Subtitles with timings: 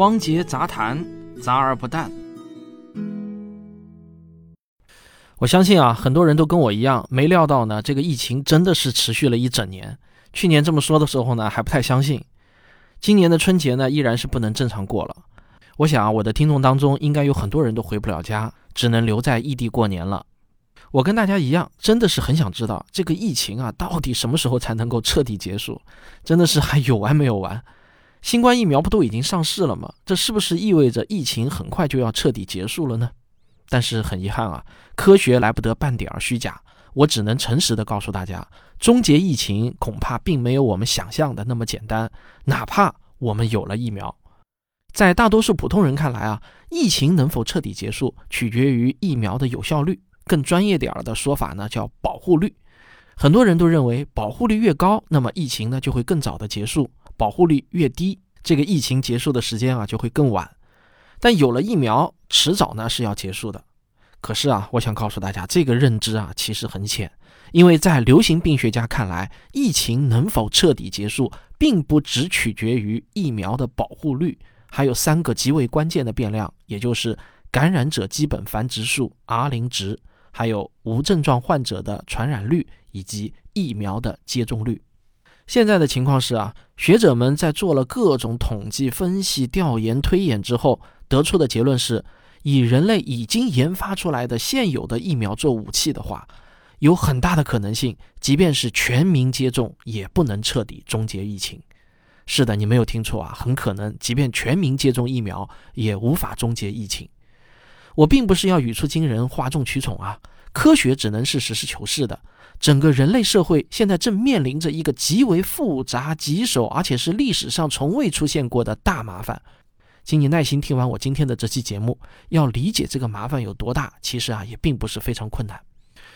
[0.00, 1.04] 汪杰杂谈，
[1.42, 2.10] 杂而不淡。
[5.36, 9.98] 我相信啊，很多人都跟我一样，没料到呢，这个疫情真的是持续了一整年。
[10.32, 12.24] 去年这么说的时候呢，还不太相信。
[12.98, 15.14] 今年的春节呢，依然是不能正常过了。
[15.76, 20.24] 我想啊，我的听众当中应该有很多人都回不了家，只能留在异地过年了。
[20.92, 25.78] 我跟大家一样，真的是很想知道这个疫情啊，到底什么时候才能够彻底结束？
[26.24, 27.62] 真的是还有完没有完？
[28.22, 29.92] 新冠疫苗不都已经上市了吗？
[30.04, 33.10] 这是不是意味着疫情很快就要彻底结束了呢？
[33.68, 36.60] 但是很遗憾啊，科学来不得半点儿虚假。
[36.92, 38.46] 我只能诚实的告诉大家，
[38.78, 42.10] 终结疫情恐怕并没有我们想象的那么简单。
[42.44, 44.14] 哪怕我们有了疫苗，
[44.92, 50.00] 在大多数普通人看来啊，疫情能否彻底结束，取决于疫苗的有效率。
[50.24, 52.54] 更专业点儿的说法呢，叫保护率。
[53.16, 56.88] 很多人都认为，保护率越高，那么疫情呢就会更早的结束；
[57.20, 60.50] 保护率越低，这个疫情结束的时间啊就会更晚。
[61.18, 63.62] 但有了疫苗，迟早呢是要结束的。
[64.22, 67.12] 可是啊，我想告诉大家，这个认知啊其实很浅，
[67.52, 74.38] 因为在流行病学家看来，疫情能否彻底结束，并不只取决于疫苗的保护率，
[74.70, 77.18] 还有三个极为关键的变量，也就是
[77.50, 79.98] 感染者基本繁殖数 R 零值，
[80.30, 84.80] 还有无症状患者的传染率以及疫苗的接种率。
[85.50, 92.04] 现在的情况是啊，学者们在做了各种统计分析、调研、推演之后，得出的结论是。
[92.42, 96.24] 以人类已经研发出来的现有的疫苗做武器的话，
[96.78, 101.60] 有很大的可能性，即便是全民接种，也不能彻底终结疫情。
[102.26, 107.08] 是的，你没有听错啊，很可能，即便全民接种疫苗，也无法终结疫情。
[107.96, 110.16] 我并不是要语出惊人、哗众取宠啊，
[110.52, 112.20] 科学只能是实事求是的。
[112.58, 119.40] 整个人类社会现在正面临着一个极为复杂、棘手，而且是历史上从未出现过的大麻烦。
[120.04, 125.58] 请你耐心听完我今天的这期节目，要理解这个麻烦有多大，其实啊也并不是非常困难。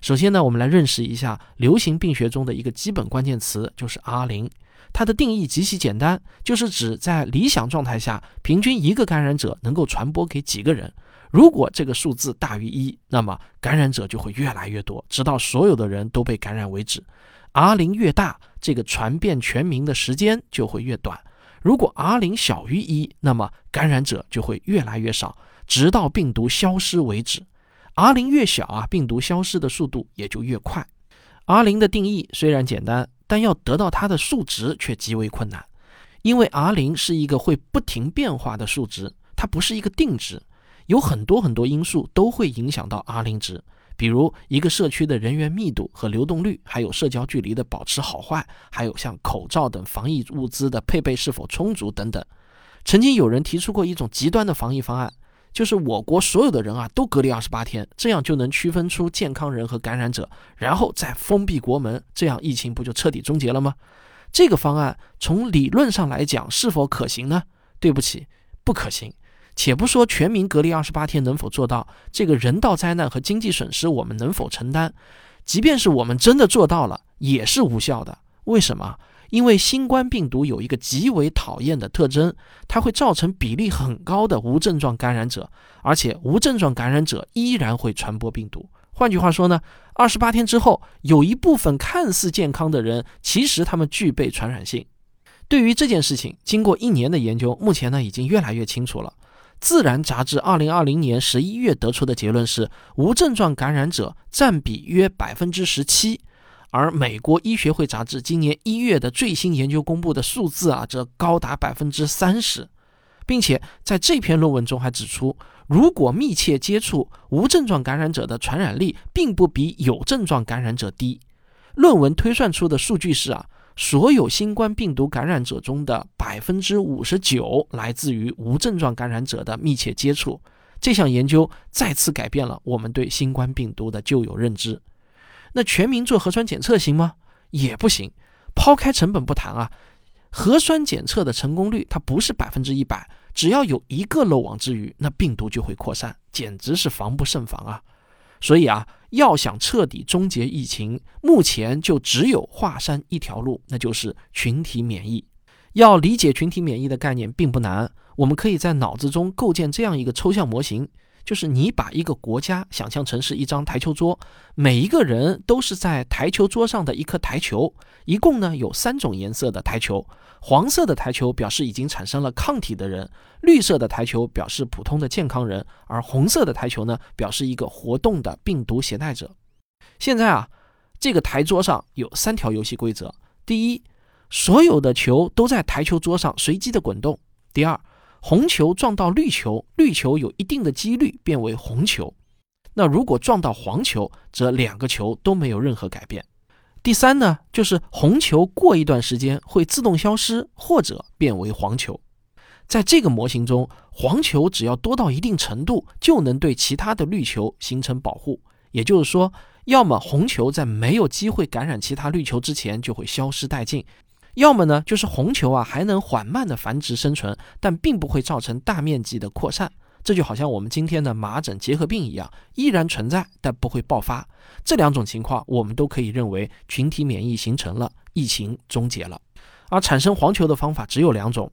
[0.00, 4.50] 首先呢，我们来认识一下流行病学中的一个基本关键词，就是 R 零。
[4.92, 10.92] 它的定义极其简单，就是指在理想状态下，平均一个感染者能够传播给几个人。
[11.36, 17.04] 如果这个数字大于一，那么感染者就会越来越多，直到所有的人都被感染为止。
[17.52, 21.20] R 零越大，这个传遍全民的时间就会越短。
[21.60, 25.36] 如果 R 零小于一，那么感染者就会越来越少，
[25.66, 27.42] 直到病毒消失为止。
[27.96, 30.86] R 零越小啊，病毒消失的速度也就越快。
[31.44, 35.62] R 零的定义虽然简单，但要得到它的数值却极为困难，
[36.22, 40.40] 因为 R 零是一个会不停变化的数值，它不是一个定值，
[40.86, 43.62] 有很多很多因素都会影响到 R 零值。
[43.98, 52.22] 比如一个社区的人员密度和流动率，还有社交距离的保持好坏，还有像口罩等防疫物资的配备是否充足等等。
[52.84, 55.10] 曾经有人提出过一种极端的防疫方案，
[55.50, 63.74] 就是我国所有的人啊都隔离二十八天，这样就能区分出健康人和感染者，然后再封闭国门，这样疫情不就彻底终结了吗？
[64.30, 67.44] 这个方案从理论上来讲是否可行呢？
[67.80, 68.26] 对不起，
[68.62, 69.10] 不可行。
[69.56, 74.92] 且不说全民隔离二十八天能否做到，这个人道灾难和经济损失我们能否承担？
[75.44, 78.18] 即便是我们真的做到了，也是无效的。
[78.44, 78.96] 为什么？
[79.30, 82.32] 因为新冠病毒有一个极为讨厌的特征，
[82.68, 85.50] 它会造成比例很高的无症状感染者，
[85.82, 88.68] 而且无症状感染者依然会传播病毒。
[88.92, 89.60] 换句话说呢，
[89.94, 94.86] 二十八天之后，有一部分看似健康的人，其实他们具备传染性。
[95.48, 99.12] 对于这件事情，经过一年的研究，目前呢已经越来越清楚了。
[99.60, 106.20] 自然杂志二零二零年十一月得出的结论是，无症状感染者占比约百分之十七，
[106.70, 112.68] 而美国医学会杂志今年一月的最新研究公布的数字啊，则高达百分之三十，
[113.26, 115.36] 并且在这篇论文中还指出，
[115.66, 121.18] 如果密切接触无症状感染者的传染力并不比有症状感染者低。
[121.74, 123.46] 论文推算出的数据是啊。
[123.76, 130.40] 所有新冠病毒感染者中的百分之五十九来自于无症状感染者的密切接触。
[130.80, 134.80] 这项研究再次改变了我们对新冠病毒的旧有认知。
[135.52, 137.14] 那全民做核酸检测行吗？
[137.50, 138.10] 也不行。
[138.54, 139.70] 抛开成本不谈啊，
[140.30, 147.82] 核酸检测的成功率它不是百分之一百，只要有一个漏网之鱼，那病毒就会扩散，简直是防不胜防啊。
[148.40, 155.24] 所以啊，要想彻底终结疫情，目前就只有华山一条路，那就是群体免疫。
[155.74, 160.88] 要理解群体免疫的概念并不难，我们可以在脑子中构建这样一个抽象模型：
[161.26, 164.18] 就是你把一个国家想象成是一张台球桌，
[164.54, 167.74] 每一个人都是在台球桌上的一颗台球，
[168.04, 170.06] 一共呢有三种颜色的台球，
[170.40, 173.10] 黄色的台球表示已经产生了抗体的人，
[173.42, 179.34] 绿色的台球表示普通的健康人，而红色的台球呢表示一个活动的病毒携带者。
[179.98, 180.48] 现在啊，
[181.00, 183.12] 这个台桌上有三条游戏规则：
[183.44, 183.82] 第一，
[184.30, 187.16] 所有的球都在台球桌上随机的滚动；
[187.52, 187.80] 第二，
[188.28, 192.12] 红球撞到绿球，绿球有一定的几率变为红球；
[192.74, 196.24] 那如果撞到黄球，则两个球都没有任何改变。
[196.82, 202.00] 第三呢，就是红球过一段时间会自动消失或者变为黄球。
[202.66, 208.40] 在这个模型中，黄球只要多到一定程度，就能对其他的绿球形成保护。
[208.72, 209.32] 也就是说，
[209.66, 213.86] 要么红球在没有机会感染其他绿球之前就会消失殆尽。
[214.36, 219.72] 要么呢，就是红球啊还能缓慢的繁殖生存，但并不会造成大面积的扩散。
[220.04, 224.28] 这就好像我们今天的麻疹结核病一样，依然存在，但不会爆发。
[224.62, 229.18] 这两种情况，我们都可以认为群体免疫形成了，疫情终结了。
[229.70, 231.50] 而产生黄球的方法只有两种，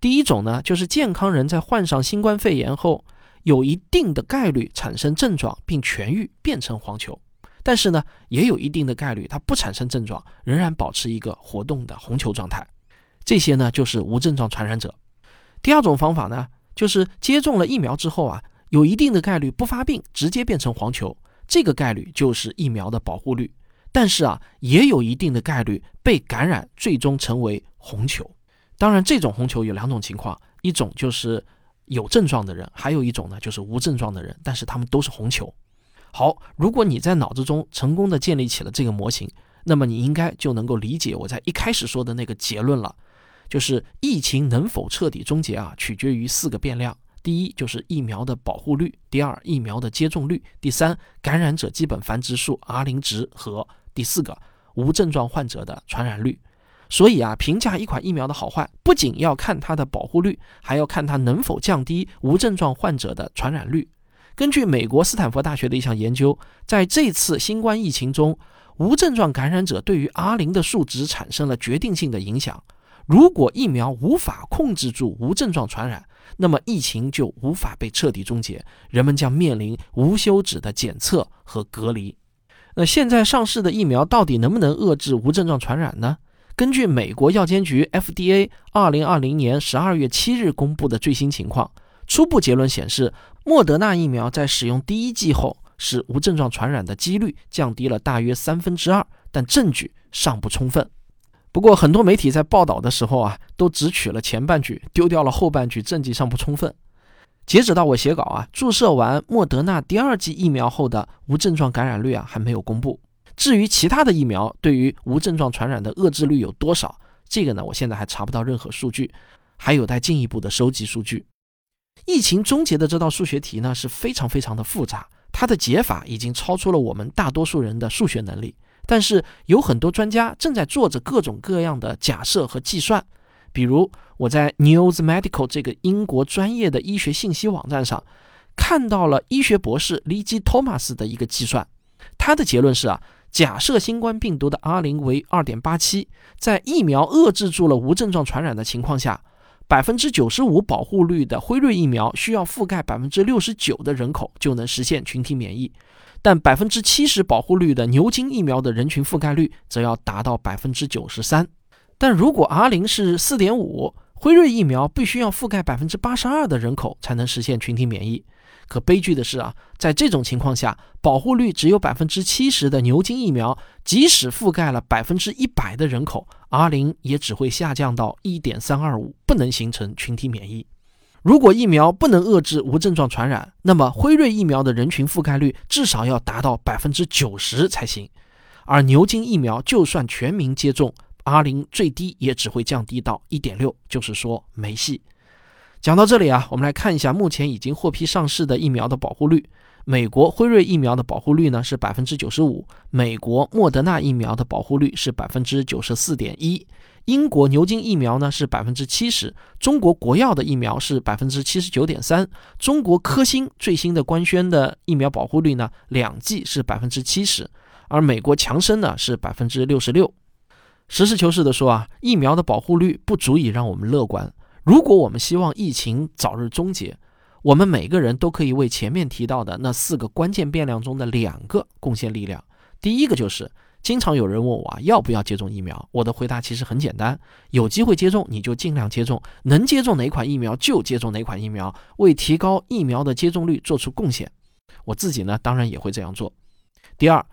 [0.00, 3.04] 第一种呢，就是健康人在患上新冠肺炎后，
[3.42, 7.20] 有一定的概率产生症状并痊愈，变成黄球。
[7.62, 12.66] 但是呢，也有一定的概率，它不产生症状，仍然保持一个活动的红球状态。
[13.24, 14.94] 这些呢，就是无症状传染者。
[15.62, 21.16] 第二种方法呢，就是接种了疫苗之后啊，有一定的概率不发病，直接变成黄球。
[21.46, 23.52] 这个概率就是疫苗的保护率。
[23.92, 28.28] 但是啊，也有一定的概率被感染，最终成为红球。
[28.78, 31.44] 当然，这种红球有两种情况，一种就是
[31.84, 35.52] 有症状的人，还有一种呢就是无症状的人，但是他们都是红球。
[36.14, 39.26] 好，如果你在脑子中成功的建立起了这个模型，
[39.64, 42.94] 那么你应该就能够理解我在一开始说的那个结论了，
[43.48, 54.36] 就是疫情能否彻底终结啊，取决于四个变量：第一，就是疫苗的保护率；第二，疫苗的接种率；第三，感染者基本繁殖数 R 零值和第四个
[54.74, 56.38] 无症状患者的传染率。
[56.90, 63.88] 所以啊，评价一款疫苗的好坏，不仅要看它的保护率，还要看它能否降低无症状患者的传染率。
[64.34, 68.38] 根据美国斯坦福大学的一项研究，在这次新冠疫情中，
[68.78, 72.62] 无症状感染者对于 R 零的数值产生了决定性的影响。
[73.06, 76.04] 如果疫苗无法控制住无症状传染，
[76.36, 82.16] 那么疫情就无法被彻底终结，人们将面临无休止的检测和隔离。
[82.76, 86.16] 那现在上市的疫苗到底能不能遏制无症状传染呢？
[86.54, 91.70] 根据美国药监局 FDA 二零二零年十二月七日公布的最新情况。
[92.06, 93.12] 初步结论显示，
[93.44, 100.88] 莫德纳疫苗在使用第一剂后，使无症状传染的几率降低了大约三分之二，但证据尚不充分。
[101.50, 106.72] 不过，很多媒体在报道的时候啊，都只取了前半句，丢掉了后半句，证据尚不充分。
[107.44, 112.98] 截止到我写稿啊，注射完莫德纳第二剂疫苗后的无症状感染率啊，还没有公布。
[113.36, 116.96] 至于其他的疫苗对于无症状传染的遏制率有多少，
[117.28, 119.12] 这个呢，我现在还查不到任何数据，
[119.56, 121.26] 还有待进一步的收集数据。
[122.04, 128.54] 疫情终结的这道数学题呢是非常非常的复杂，它的解法已经超出了我们大多数人的数学能力。
[128.86, 133.04] 但是有很多专家正在做着各种各样的假设和计算，
[133.52, 138.02] 比如我在 News Medical 这个英国专业的医学信息网站上
[138.56, 141.66] 看到了医学博士 Lee G Thomas 的一个计算，
[142.18, 143.00] 他的结论是啊，
[143.30, 146.08] 假设新冠病毒的 R 零为二点八七，
[146.40, 149.22] 在疫苗遏制住了无症状传染的情况下。
[149.72, 155.72] 百分之九十五保护率的辉瑞疫苗需要覆盖百分之六十九的人口就能实现群体免疫，
[156.20, 161.48] 但百分之七十保护率的牛津疫苗的人群覆盖率则要达到百分之九十三。
[161.96, 168.22] 但如果 R 零是四点五，辉瑞疫苗必须要覆盖百分之八十二的人口才能实现群体免疫。
[168.72, 180.66] 可悲剧的是啊，在这种情况下，保护率只有百分之七十的牛津疫苗，即使覆盖了百分之一百的人口，R 零也只会下降到一点三二五，不能形成群体免疫。
[181.20, 188.08] 如果疫苗不能遏制无症状传染，那么辉瑞疫苗的人群覆盖率至少要达到百分之九十才行。
[188.64, 195.02] 而牛津疫苗就算全民接种，R 零最低也只会降低到一点六，就是说没戏。
[195.82, 199.44] 讲到这里啊，我们来看一下目前已经获批上市的疫苗的保护率。
[199.84, 206.64] 美国辉瑞疫苗的保护率呢是百分之九十五，美国莫德纳疫苗的保护率是百分之九十四点一，
[207.06, 212.28] 英国牛津疫苗呢是百分之七十，中国国药的疫苗是百分之七十九点三，
[212.60, 217.50] 中国科兴最新的官宣的疫苗保护率呢两剂是百分之七十，
[217.88, 220.14] 而美国强生呢是百分之六十六。
[220.86, 224.32] 实事求是的说啊，疫苗的保护率不足以让我们乐观。
[224.64, 226.96] 如果我们希望疫情早日终结，
[227.42, 232.42] 我们每个人都可以为前面提到的那四个关键变量中的两个贡献力量。
[232.80, 233.50] 第一个就是，
[233.82, 235.88] 经常有人问我啊，要不要接种疫苗？
[235.90, 237.18] 我的回答其实很简单：
[237.50, 244.30] 有机会接种你就尽量接种，能接种哪款疫苗就接种哪款疫苗，为提高疫苗的接种率做出贡献。
[244.84, 246.32] 我自己呢，当然也会这样做。
[246.96, 247.24] 第二，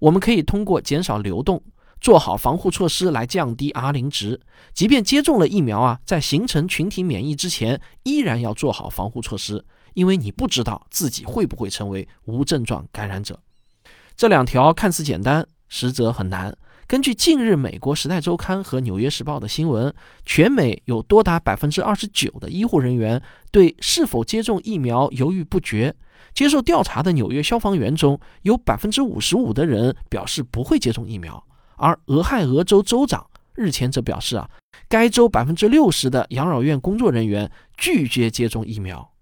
[0.00, 1.62] 我们可以通过减少流动。
[2.04, 4.38] 做好防护措施来降低 R 零值，
[4.74, 13.40] 即便接种了疫苗啊，在形成群体免疫之前，依然要做好防护措施，因为你不知道自己会不会成为无症状感染者。
[14.14, 16.54] 这两条看似简单，实则很难。
[16.86, 19.94] 根据近日美国《时代周刊》和《纽约时报》的新闻，
[20.26, 25.96] 全美有多达百分之二十九的医护人员对是否接种疫苗犹豫不决。
[26.34, 31.42] 接受调查的纽约消防员中有百分之五十五的人表示不会接种疫苗。
[31.76, 34.50] 而俄亥俄州州长日前则表示啊，
[34.88, 39.12] 该州百分之六十的养老院工作人员拒绝接种疫苗。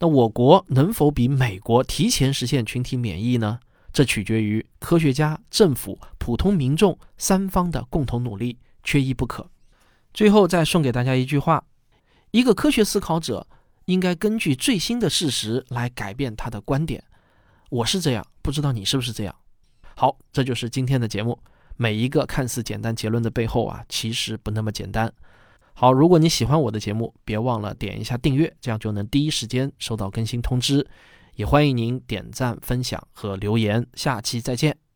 [0.00, 3.60] 那我国能否比美国提前实现群体免疫呢？
[3.92, 9.50] 这取决于科学家、政府、普通民众三方的共同努力，缺一不可。
[10.12, 11.64] 最后再送给大家一句话：
[12.30, 13.46] 一个科学思考者
[13.86, 17.02] 应该根据最新的事实来改变他的观点。
[17.70, 19.34] 我是这样，不知道你是不是这样？
[19.96, 21.38] 好，这就是今天的节目。
[21.78, 25.10] 每一个看似简单结论的背后啊，其实不那么简单。
[25.72, 30.86] 好，如果你喜欢我的节目，别忘了点一下订阅，这样就能第一时间收到更新通知。
[31.36, 33.86] 也欢迎您点赞、分享和留言。
[33.94, 34.87] 下期再见。